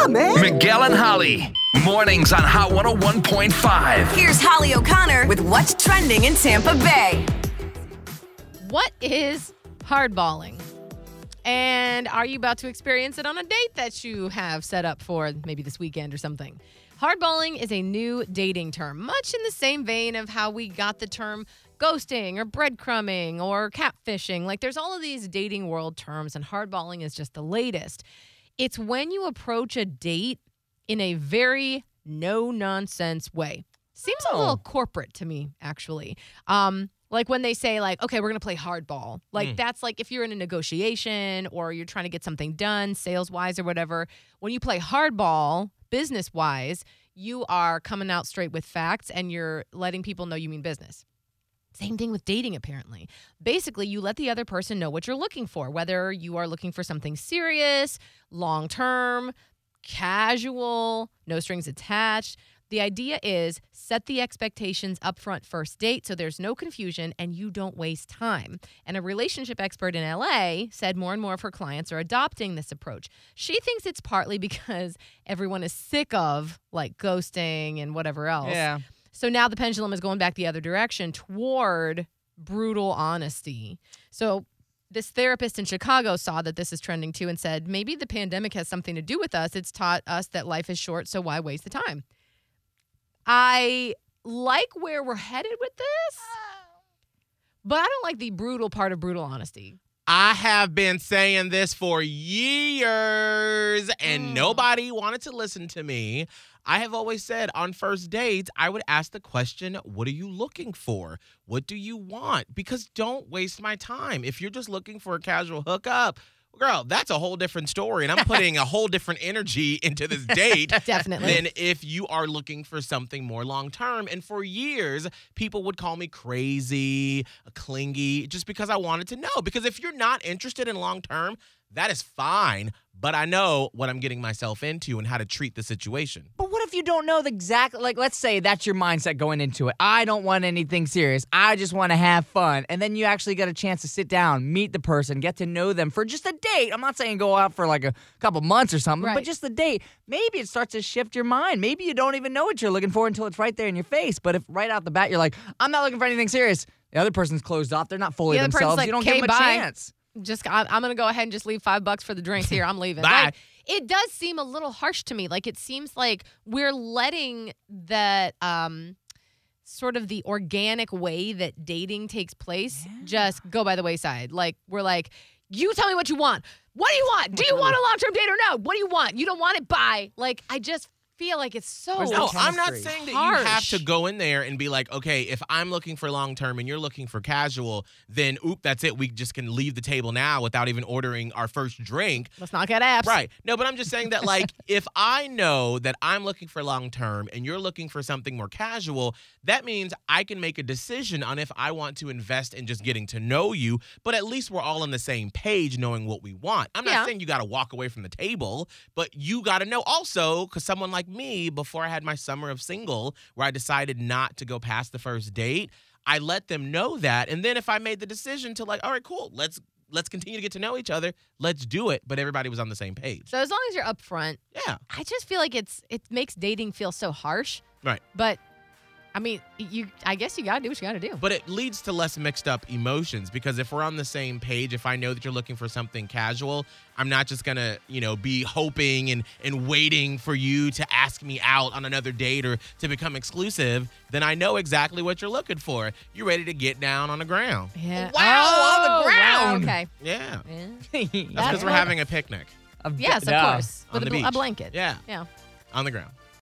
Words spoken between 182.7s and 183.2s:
saying that you